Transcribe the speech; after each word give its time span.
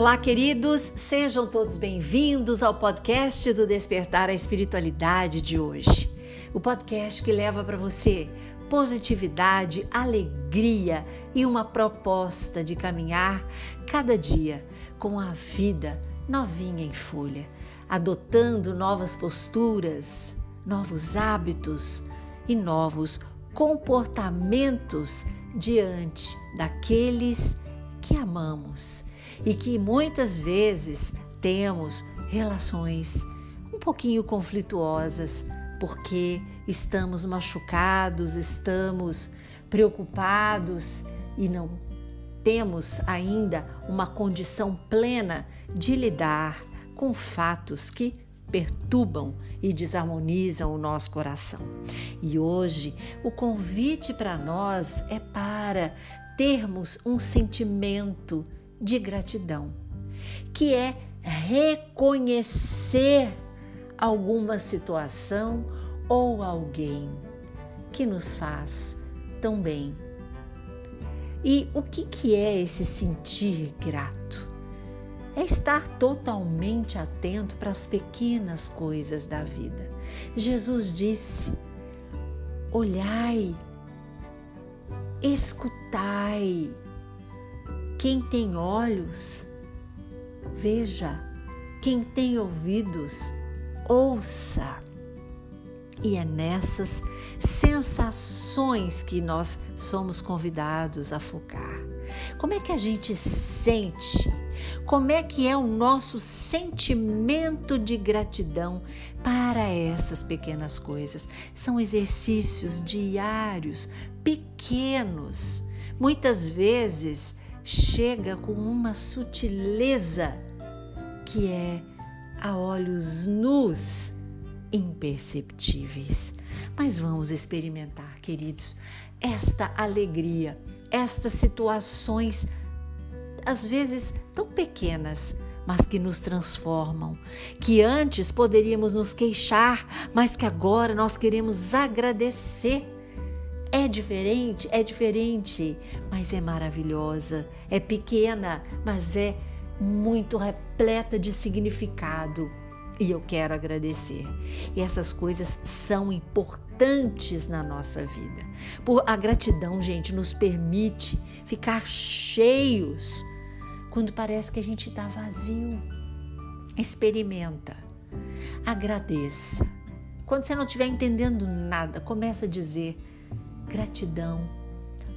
Olá, 0.00 0.16
queridos, 0.16 0.80
sejam 0.96 1.46
todos 1.46 1.76
bem-vindos 1.76 2.62
ao 2.62 2.74
podcast 2.74 3.52
do 3.52 3.66
Despertar 3.66 4.30
a 4.30 4.32
Espiritualidade 4.32 5.42
de 5.42 5.60
hoje. 5.60 6.10
O 6.54 6.58
podcast 6.58 7.22
que 7.22 7.30
leva 7.30 7.62
para 7.62 7.76
você 7.76 8.26
positividade, 8.70 9.86
alegria 9.90 11.04
e 11.34 11.44
uma 11.44 11.66
proposta 11.66 12.64
de 12.64 12.74
caminhar 12.74 13.46
cada 13.86 14.16
dia 14.16 14.64
com 14.98 15.20
a 15.20 15.32
vida 15.32 16.00
novinha 16.26 16.82
em 16.82 16.94
folha, 16.94 17.46
adotando 17.86 18.74
novas 18.74 19.14
posturas, 19.14 20.34
novos 20.64 21.14
hábitos 21.14 22.04
e 22.48 22.56
novos 22.56 23.20
comportamentos 23.52 25.26
diante 25.54 26.34
daqueles 26.56 27.54
que 28.00 28.16
amamos 28.16 29.04
e 29.44 29.54
que 29.54 29.78
muitas 29.78 30.40
vezes 30.40 31.12
temos 31.40 32.04
relações 32.28 33.24
um 33.72 33.78
pouquinho 33.78 34.22
conflituosas 34.22 35.44
porque 35.80 36.40
estamos 36.68 37.24
machucados, 37.24 38.34
estamos 38.34 39.30
preocupados 39.70 41.02
e 41.38 41.48
não 41.48 41.70
temos 42.44 43.00
ainda 43.06 43.66
uma 43.88 44.06
condição 44.06 44.78
plena 44.88 45.46
de 45.74 45.94
lidar 45.94 46.62
com 46.96 47.14
fatos 47.14 47.90
que 47.90 48.18
perturbam 48.50 49.36
e 49.62 49.72
desarmonizam 49.72 50.74
o 50.74 50.78
nosso 50.78 51.10
coração. 51.10 51.60
E 52.20 52.38
hoje 52.38 52.94
o 53.22 53.30
convite 53.30 54.12
para 54.12 54.36
nós 54.36 55.02
é 55.08 55.18
para 55.18 55.94
termos 56.36 56.98
um 57.06 57.18
sentimento 57.18 58.44
de 58.80 58.98
gratidão, 58.98 59.72
que 60.52 60.74
é 60.74 60.96
reconhecer 61.22 63.32
alguma 63.98 64.58
situação 64.58 65.64
ou 66.08 66.42
alguém 66.42 67.10
que 67.92 68.06
nos 68.06 68.36
faz 68.36 68.96
tão 69.40 69.60
bem. 69.60 69.94
E 71.44 71.68
o 71.74 71.82
que, 71.82 72.04
que 72.04 72.34
é 72.34 72.60
esse 72.60 72.84
sentir 72.84 73.74
grato? 73.80 74.48
É 75.36 75.44
estar 75.44 75.86
totalmente 75.98 76.98
atento 76.98 77.54
para 77.56 77.70
as 77.70 77.86
pequenas 77.86 78.68
coisas 78.68 79.26
da 79.26 79.42
vida. 79.42 79.88
Jesus 80.36 80.92
disse: 80.92 81.52
olhai, 82.72 83.54
escutai, 85.22 86.70
quem 88.00 88.22
tem 88.22 88.56
olhos, 88.56 89.44
veja. 90.54 91.20
Quem 91.82 92.02
tem 92.02 92.38
ouvidos, 92.38 93.30
ouça. 93.86 94.82
E 96.02 96.16
é 96.16 96.24
nessas 96.24 97.02
sensações 97.38 99.02
que 99.02 99.20
nós 99.20 99.58
somos 99.76 100.22
convidados 100.22 101.12
a 101.12 101.20
focar. 101.20 101.78
Como 102.38 102.54
é 102.54 102.60
que 102.60 102.72
a 102.72 102.76
gente 102.78 103.14
sente? 103.14 104.32
Como 104.86 105.12
é 105.12 105.22
que 105.22 105.46
é 105.46 105.54
o 105.54 105.66
nosso 105.66 106.18
sentimento 106.18 107.78
de 107.78 107.98
gratidão 107.98 108.82
para 109.22 109.68
essas 109.68 110.22
pequenas 110.22 110.78
coisas? 110.78 111.28
São 111.54 111.78
exercícios 111.78 112.82
diários, 112.82 113.90
pequenos. 114.24 115.64
Muitas 115.98 116.50
vezes 116.50 117.38
chega 117.64 118.36
com 118.36 118.52
uma 118.52 118.94
sutileza 118.94 120.36
que 121.26 121.50
é 121.50 121.82
a 122.40 122.56
olhos 122.56 123.26
nus 123.26 124.12
imperceptíveis. 124.72 126.34
Mas 126.76 126.98
vamos 126.98 127.30
experimentar, 127.30 128.18
queridos, 128.20 128.76
esta 129.20 129.72
alegria, 129.76 130.58
estas 130.90 131.34
situações 131.34 132.46
às 133.44 133.68
vezes 133.68 134.12
tão 134.34 134.46
pequenas, 134.46 135.34
mas 135.66 135.80
que 135.82 135.98
nos 135.98 136.20
transformam, 136.20 137.16
que 137.60 137.82
antes 137.82 138.30
poderíamos 138.30 138.94
nos 138.94 139.12
queixar, 139.12 140.10
mas 140.12 140.36
que 140.36 140.46
agora 140.46 140.94
nós 140.94 141.16
queremos 141.16 141.74
agradecer 141.74 142.86
é 143.72 143.86
diferente, 143.86 144.68
é 144.72 144.82
diferente, 144.82 145.76
mas 146.10 146.32
é 146.32 146.40
maravilhosa. 146.40 147.48
É 147.70 147.78
pequena, 147.78 148.62
mas 148.84 149.14
é 149.14 149.36
muito 149.80 150.36
repleta 150.36 151.18
de 151.18 151.32
significado. 151.32 152.50
E 152.98 153.10
eu 153.10 153.22
quero 153.26 153.54
agradecer. 153.54 154.26
E 154.74 154.80
essas 154.80 155.12
coisas 155.12 155.58
são 155.64 156.12
importantes 156.12 157.48
na 157.48 157.62
nossa 157.62 158.04
vida. 158.04 158.44
Por 158.84 159.02
a 159.06 159.16
gratidão, 159.16 159.80
gente, 159.80 160.14
nos 160.14 160.34
permite 160.34 161.18
ficar 161.46 161.86
cheios 161.86 163.24
quando 163.90 164.12
parece 164.12 164.52
que 164.52 164.60
a 164.60 164.62
gente 164.62 164.88
está 164.88 165.08
vazio. 165.08 165.80
Experimenta. 166.76 167.76
Agradeça. 168.66 169.66
Quando 170.26 170.44
você 170.44 170.54
não 170.54 170.64
estiver 170.64 170.86
entendendo 170.86 171.46
nada, 171.46 172.00
começa 172.00 172.44
a 172.44 172.48
dizer: 172.48 173.00
gratidão 173.70 174.60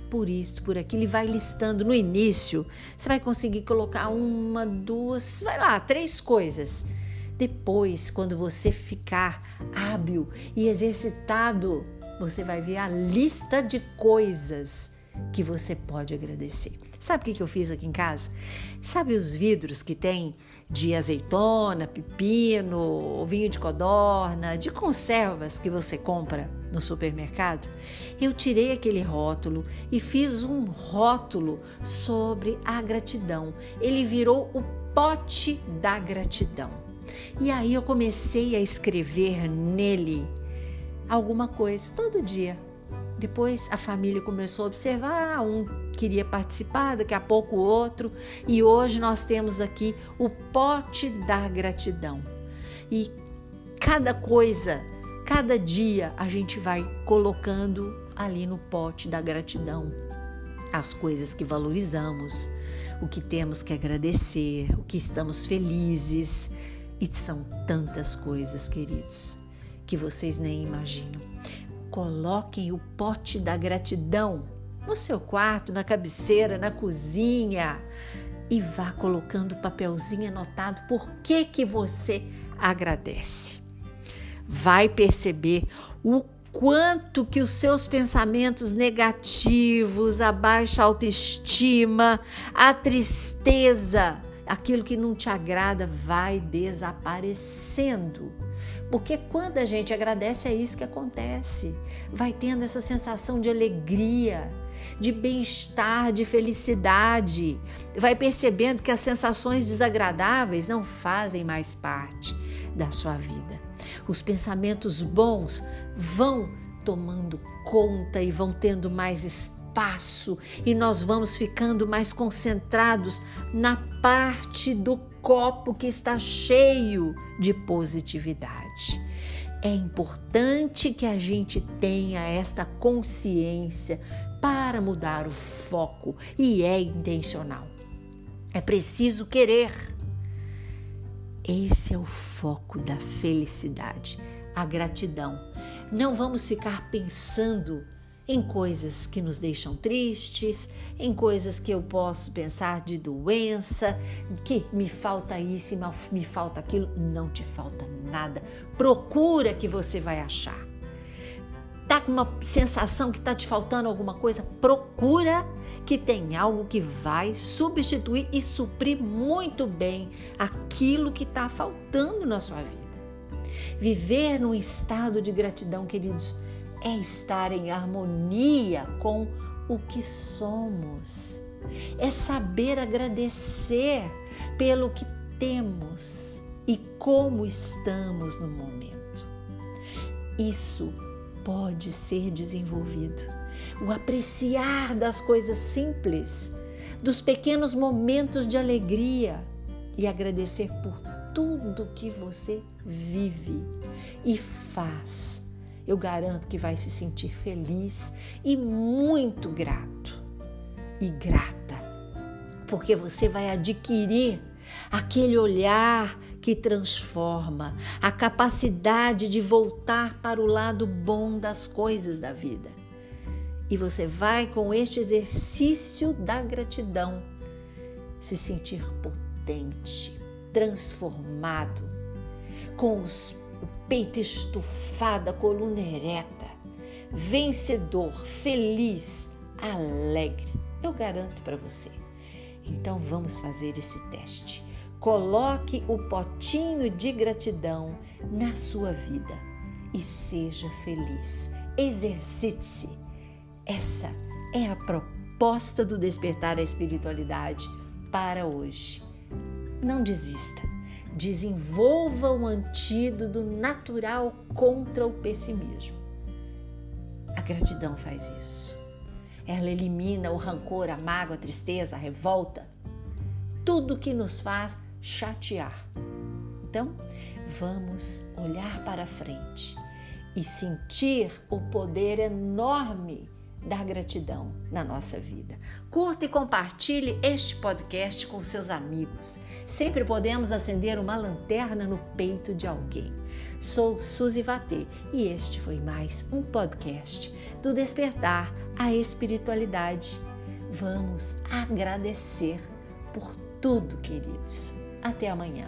por 0.09 0.29
isso, 0.29 0.61
por 0.61 0.77
aquilo, 0.77 1.01
e 1.01 1.07
vai 1.07 1.25
listando 1.25 1.83
no 1.83 1.91
início. 1.91 2.63
Você 2.95 3.09
vai 3.09 3.19
conseguir 3.19 3.63
colocar 3.63 4.09
uma, 4.09 4.63
duas, 4.63 5.41
vai 5.41 5.57
lá, 5.57 5.79
três 5.79 6.21
coisas. 6.21 6.85
Depois, 7.35 8.11
quando 8.11 8.37
você 8.37 8.71
ficar 8.71 9.41
hábil 9.73 10.29
e 10.55 10.67
exercitado, 10.67 11.83
você 12.19 12.43
vai 12.43 12.61
ver 12.61 12.77
a 12.77 12.87
lista 12.87 13.59
de 13.59 13.79
coisas 13.97 14.92
que 15.31 15.43
você 15.43 15.75
pode 15.75 16.13
agradecer. 16.13 16.71
Sabe 16.99 17.31
o 17.31 17.33
que 17.33 17.43
eu 17.43 17.47
fiz 17.47 17.69
aqui 17.69 17.85
em 17.85 17.91
casa? 17.91 18.29
Sabe 18.81 19.13
os 19.13 19.35
vidros 19.35 19.83
que 19.83 19.95
tem 19.95 20.33
de 20.69 20.95
azeitona, 20.95 21.85
pepino, 21.87 23.25
vinho 23.25 23.49
de 23.49 23.59
codorna, 23.59 24.55
de 24.55 24.71
conservas 24.71 25.59
que 25.59 25.69
você 25.69 25.97
compra 25.97 26.49
no 26.71 26.79
supermercado? 26.79 27.69
Eu 28.21 28.33
tirei 28.33 28.71
aquele 28.71 29.01
rótulo 29.01 29.65
e 29.91 29.99
fiz 29.99 30.43
um 30.43 30.65
rótulo 30.65 31.59
sobre 31.83 32.57
a 32.63 32.81
gratidão. 32.81 33.53
Ele 33.81 34.05
virou 34.05 34.49
o 34.53 34.63
pote 34.93 35.59
da 35.81 35.99
gratidão. 35.99 36.69
E 37.41 37.51
aí 37.51 37.73
eu 37.73 37.81
comecei 37.81 38.55
a 38.55 38.61
escrever 38.61 39.49
nele 39.49 40.25
alguma 41.09 41.47
coisa 41.47 41.91
todo 41.95 42.21
dia 42.21 42.57
depois 43.17 43.67
a 43.71 43.77
família 43.77 44.21
começou 44.21 44.65
a 44.65 44.67
observar, 44.67 45.37
ah, 45.37 45.41
um 45.41 45.65
queria 45.91 46.25
participar, 46.25 46.97
daqui 46.97 47.13
a 47.13 47.19
pouco 47.19 47.55
outro, 47.55 48.11
e 48.47 48.63
hoje 48.63 48.99
nós 48.99 49.23
temos 49.23 49.61
aqui 49.61 49.95
o 50.17 50.29
pote 50.29 51.09
da 51.09 51.47
gratidão. 51.47 52.21
E 52.91 53.11
cada 53.79 54.13
coisa, 54.13 54.81
cada 55.25 55.57
dia 55.57 56.13
a 56.17 56.27
gente 56.27 56.59
vai 56.59 56.83
colocando 57.05 57.95
ali 58.15 58.45
no 58.45 58.57
pote 58.57 59.07
da 59.07 59.21
gratidão 59.21 59.91
as 60.71 60.91
coisas 60.91 61.35
que 61.35 61.45
valorizamos, 61.45 62.49
o 62.99 63.07
que 63.07 63.21
temos 63.21 63.61
que 63.61 63.73
agradecer, 63.73 64.73
o 64.77 64.83
que 64.83 64.97
estamos 64.97 65.45
felizes. 65.45 66.49
E 66.99 67.09
são 67.13 67.43
tantas 67.67 68.15
coisas, 68.15 68.67
queridos, 68.67 69.37
que 69.85 69.95
vocês 69.95 70.37
nem 70.37 70.63
imaginam. 70.63 71.21
Coloquem 71.93 72.71
o 72.71 72.79
pote 72.97 73.37
da 73.37 73.55
gratidão 73.55 74.45
no 74.87 74.95
seu 74.95 75.19
quarto, 75.19 75.71
na 75.71 75.83
cabeceira, 75.83 76.57
na 76.57 76.71
cozinha 76.71 77.79
e 78.49 78.59
vá 78.59 78.91
colocando 78.93 79.51
o 79.51 79.61
papelzinho 79.61 80.27
anotado 80.27 80.81
por 80.87 81.07
que 81.21 81.45
que 81.45 81.63
você 81.63 82.23
agradece. 82.57 83.59
Vai 84.47 84.89
perceber 84.89 85.65
o 86.03 86.25
quanto 86.51 87.23
que 87.23 87.41
os 87.41 87.51
seus 87.51 87.87
pensamentos 87.87 88.71
negativos, 88.71 90.19
a 90.19 90.31
baixa 90.31 90.81
autoestima, 90.81 92.19
a 92.55 92.73
tristeza, 92.73 94.19
aquilo 94.47 94.83
que 94.83 94.97
não 94.97 95.13
te 95.13 95.29
agrada 95.29 95.85
vai 95.85 96.39
desaparecendo. 96.39 98.31
Porque 98.91 99.17
quando 99.17 99.57
a 99.57 99.65
gente 99.65 99.93
agradece, 99.93 100.47
é 100.47 100.53
isso 100.53 100.77
que 100.77 100.83
acontece. 100.83 101.73
Vai 102.11 102.33
tendo 102.33 102.63
essa 102.63 102.81
sensação 102.81 103.39
de 103.39 103.49
alegria, 103.49 104.49
de 104.99 105.11
bem-estar, 105.11 106.11
de 106.11 106.25
felicidade. 106.25 107.59
Vai 107.97 108.15
percebendo 108.15 108.81
que 108.81 108.91
as 108.91 108.99
sensações 108.99 109.67
desagradáveis 109.67 110.67
não 110.67 110.83
fazem 110.83 111.43
mais 111.43 111.75
parte 111.75 112.35
da 112.75 112.91
sua 112.91 113.13
vida. 113.13 113.59
Os 114.07 114.21
pensamentos 114.21 115.01
bons 115.01 115.63
vão 115.95 116.49
tomando 116.83 117.39
conta 117.65 118.21
e 118.21 118.31
vão 118.31 118.53
tendo 118.53 118.89
mais 118.89 119.23
espaço 119.23 120.37
e 120.65 120.75
nós 120.75 121.01
vamos 121.01 121.35
ficando 121.35 121.87
mais 121.87 122.13
concentrados 122.13 123.21
na 123.53 123.77
parte 124.01 124.73
do 124.75 124.97
copo 125.23 125.73
que 125.73 125.87
está 125.87 126.19
cheio 126.19 127.15
de 127.39 127.53
positividade. 127.53 129.01
É 129.61 129.73
importante 129.73 130.93
que 130.93 131.05
a 131.05 131.17
gente 131.17 131.61
tenha 131.79 132.19
esta 132.19 132.65
consciência 132.65 134.01
para 134.41 134.81
mudar 134.81 135.25
o 135.25 135.31
foco 135.31 136.17
e 136.37 136.61
é 136.61 136.81
intencional. 136.81 137.65
É 138.53 138.59
preciso 138.59 139.25
querer. 139.25 139.71
Esse 141.47 141.93
é 141.93 141.97
o 141.97 142.03
foco 142.03 142.79
da 142.79 142.97
felicidade, 142.97 144.19
a 144.53 144.65
gratidão. 144.65 145.39
Não 145.89 146.15
vamos 146.15 146.45
ficar 146.45 146.91
pensando 146.91 147.85
em 148.27 148.41
coisas 148.41 149.05
que 149.05 149.21
nos 149.21 149.39
deixam 149.39 149.75
tristes, 149.75 150.69
em 150.97 151.13
coisas 151.13 151.59
que 151.59 151.71
eu 151.71 151.81
posso 151.81 152.31
pensar 152.31 152.81
de 152.81 152.97
doença, 152.97 153.99
que 154.45 154.65
me 154.71 154.87
falta 154.87 155.39
isso, 155.39 155.75
me 156.11 156.23
falta 156.23 156.59
aquilo. 156.59 156.89
Não 156.97 157.29
te 157.29 157.43
falta 157.43 157.85
nada. 158.09 158.41
Procura 158.77 159.53
que 159.53 159.67
você 159.67 159.99
vai 159.99 160.19
achar. 160.19 160.67
Tá 161.87 161.99
com 161.99 162.13
uma 162.13 162.33
sensação 162.41 163.11
que 163.11 163.19
tá 163.19 163.35
te 163.35 163.45
faltando 163.45 163.89
alguma 163.89 164.13
coisa? 164.13 164.41
Procura 164.61 165.45
que 165.85 165.97
tem 165.97 166.37
algo 166.37 166.63
que 166.65 166.79
vai 166.79 167.33
substituir 167.33 168.27
e 168.31 168.41
suprir 168.41 168.97
muito 168.97 169.67
bem 169.67 170.09
aquilo 170.39 171.11
que 171.11 171.23
está 171.23 171.49
faltando 171.49 172.25
na 172.25 172.39
sua 172.39 172.57
vida. 172.57 172.83
Viver 173.79 174.39
num 174.39 174.53
estado 174.53 175.21
de 175.21 175.29
gratidão, 175.29 175.85
queridos, 175.85 176.37
é 176.83 176.95
estar 176.97 177.51
em 177.51 177.71
harmonia 177.71 178.85
com 178.99 179.27
o 179.67 179.79
que 179.79 180.01
somos. 180.01 181.39
É 181.97 182.09
saber 182.09 182.77
agradecer 182.77 184.03
pelo 184.57 184.89
que 184.89 185.05
temos 185.39 186.41
e 186.67 186.77
como 186.99 187.45
estamos 187.45 188.39
no 188.39 188.47
momento. 188.47 189.27
Isso 190.37 190.93
pode 191.43 191.91
ser 191.91 192.31
desenvolvido. 192.31 193.23
O 193.81 193.91
apreciar 193.91 194.95
das 194.95 195.21
coisas 195.21 195.57
simples, 195.57 196.51
dos 197.01 197.21
pequenos 197.21 197.73
momentos 197.73 198.47
de 198.47 198.57
alegria 198.57 199.43
e 199.97 200.05
agradecer 200.05 200.69
por 200.81 200.99
tudo 201.33 201.89
que 201.95 202.09
você 202.09 202.61
vive 202.85 203.61
e 204.25 204.37
faz 204.37 205.42
eu 205.85 205.97
garanto 205.97 206.47
que 206.47 206.57
vai 206.57 206.75
se 206.75 206.89
sentir 206.89 207.35
feliz 207.35 207.99
e 208.43 208.55
muito 208.55 209.49
grato 209.49 210.21
e 210.99 211.09
grata, 211.09 211.77
porque 212.67 212.95
você 212.95 213.27
vai 213.27 213.49
adquirir 213.49 214.41
aquele 214.89 215.37
olhar 215.37 216.17
que 216.41 216.55
transforma, 216.55 217.75
a 218.01 218.11
capacidade 218.11 219.29
de 219.29 219.39
voltar 219.39 220.19
para 220.21 220.41
o 220.41 220.45
lado 220.45 220.85
bom 220.85 221.37
das 221.37 221.67
coisas 221.67 222.19
da 222.19 222.33
vida. 222.33 222.69
E 223.69 223.77
você 223.77 224.05
vai, 224.05 224.47
com 224.47 224.73
este 224.73 224.99
exercício 224.99 226.13
da 226.13 226.41
gratidão, 226.41 227.23
se 228.19 228.37
sentir 228.37 228.83
potente, 229.01 230.19
transformado, 230.51 231.81
com 232.75 233.01
os 233.01 233.35
peito 233.93 234.19
estufado, 234.19 235.29
a 235.29 235.33
coluna 235.33 235.79
ereta, 235.79 236.47
vencedor, 237.11 238.11
feliz, 238.11 239.29
alegre. 239.61 240.51
Eu 240.81 240.91
garanto 240.91 241.43
para 241.43 241.55
você. 241.55 241.91
Então 242.65 242.97
vamos 242.97 243.39
fazer 243.39 243.77
esse 243.77 243.99
teste. 244.09 244.65
Coloque 244.99 245.83
o 245.87 245.99
potinho 246.09 246.89
de 246.89 247.11
gratidão 247.11 247.95
na 248.31 248.55
sua 248.55 248.93
vida 248.93 249.37
e 249.93 250.01
seja 250.01 250.67
feliz. 250.83 251.51
Exercite-se. 251.77 252.89
Essa 253.63 254.09
é 254.55 254.71
a 254.71 254.75
proposta 254.75 255.85
do 255.85 255.99
despertar 255.99 256.57
a 256.57 256.63
espiritualidade 256.63 257.63
para 258.11 258.43
hoje. 258.43 259.03
Não 259.83 260.01
desista 260.01 260.72
desenvolva 261.15 262.31
um 262.31 262.45
antídoto 262.45 263.43
natural 263.43 264.33
contra 264.53 265.05
o 265.05 265.11
pessimismo. 265.11 265.97
A 267.35 267.41
gratidão 267.41 267.95
faz 267.95 268.29
isso. 268.41 268.75
Ela 269.45 269.69
elimina 269.69 270.31
o 270.31 270.37
rancor, 270.37 270.89
a 270.89 270.97
mágoa, 270.97 271.35
a 271.35 271.39
tristeza, 271.39 271.95
a 271.95 271.99
revolta, 271.99 272.67
tudo 273.65 273.97
que 273.97 274.13
nos 274.13 274.39
faz 274.39 274.77
chatear. 275.01 275.85
Então, 276.63 276.95
vamos 277.59 278.25
olhar 278.37 278.83
para 278.85 279.05
frente 279.05 279.75
e 280.35 280.43
sentir 280.43 281.31
o 281.49 281.59
poder 281.59 282.19
enorme 282.19 283.29
da 283.65 283.83
gratidão 283.83 284.53
na 284.71 284.83
nossa 284.83 285.19
vida. 285.19 285.57
Curta 285.89 286.25
e 286.25 286.29
compartilhe 286.29 287.17
este 287.21 287.55
podcast 287.55 288.27
com 288.27 288.41
seus 288.43 288.69
amigos. 288.69 289.39
Sempre 289.65 290.03
podemos 290.03 290.51
acender 290.51 290.99
uma 290.99 291.15
lanterna 291.15 291.85
no 291.85 291.97
peito 292.15 292.53
de 292.53 292.67
alguém. 292.67 293.11
Sou 293.59 293.97
Suzy 293.99 294.41
Vatê 294.41 294.85
e 295.13 295.27
este 295.27 295.59
foi 295.59 295.79
mais 295.79 296.25
um 296.31 296.41
podcast 296.41 297.33
do 297.61 297.73
Despertar 297.73 298.53
a 298.77 298.93
Espiritualidade. 298.93 300.19
Vamos 300.71 301.35
agradecer 301.49 302.59
por 303.13 303.35
tudo, 303.61 303.97
queridos. 303.97 304.73
Até 305.01 305.29
amanhã. 305.29 305.67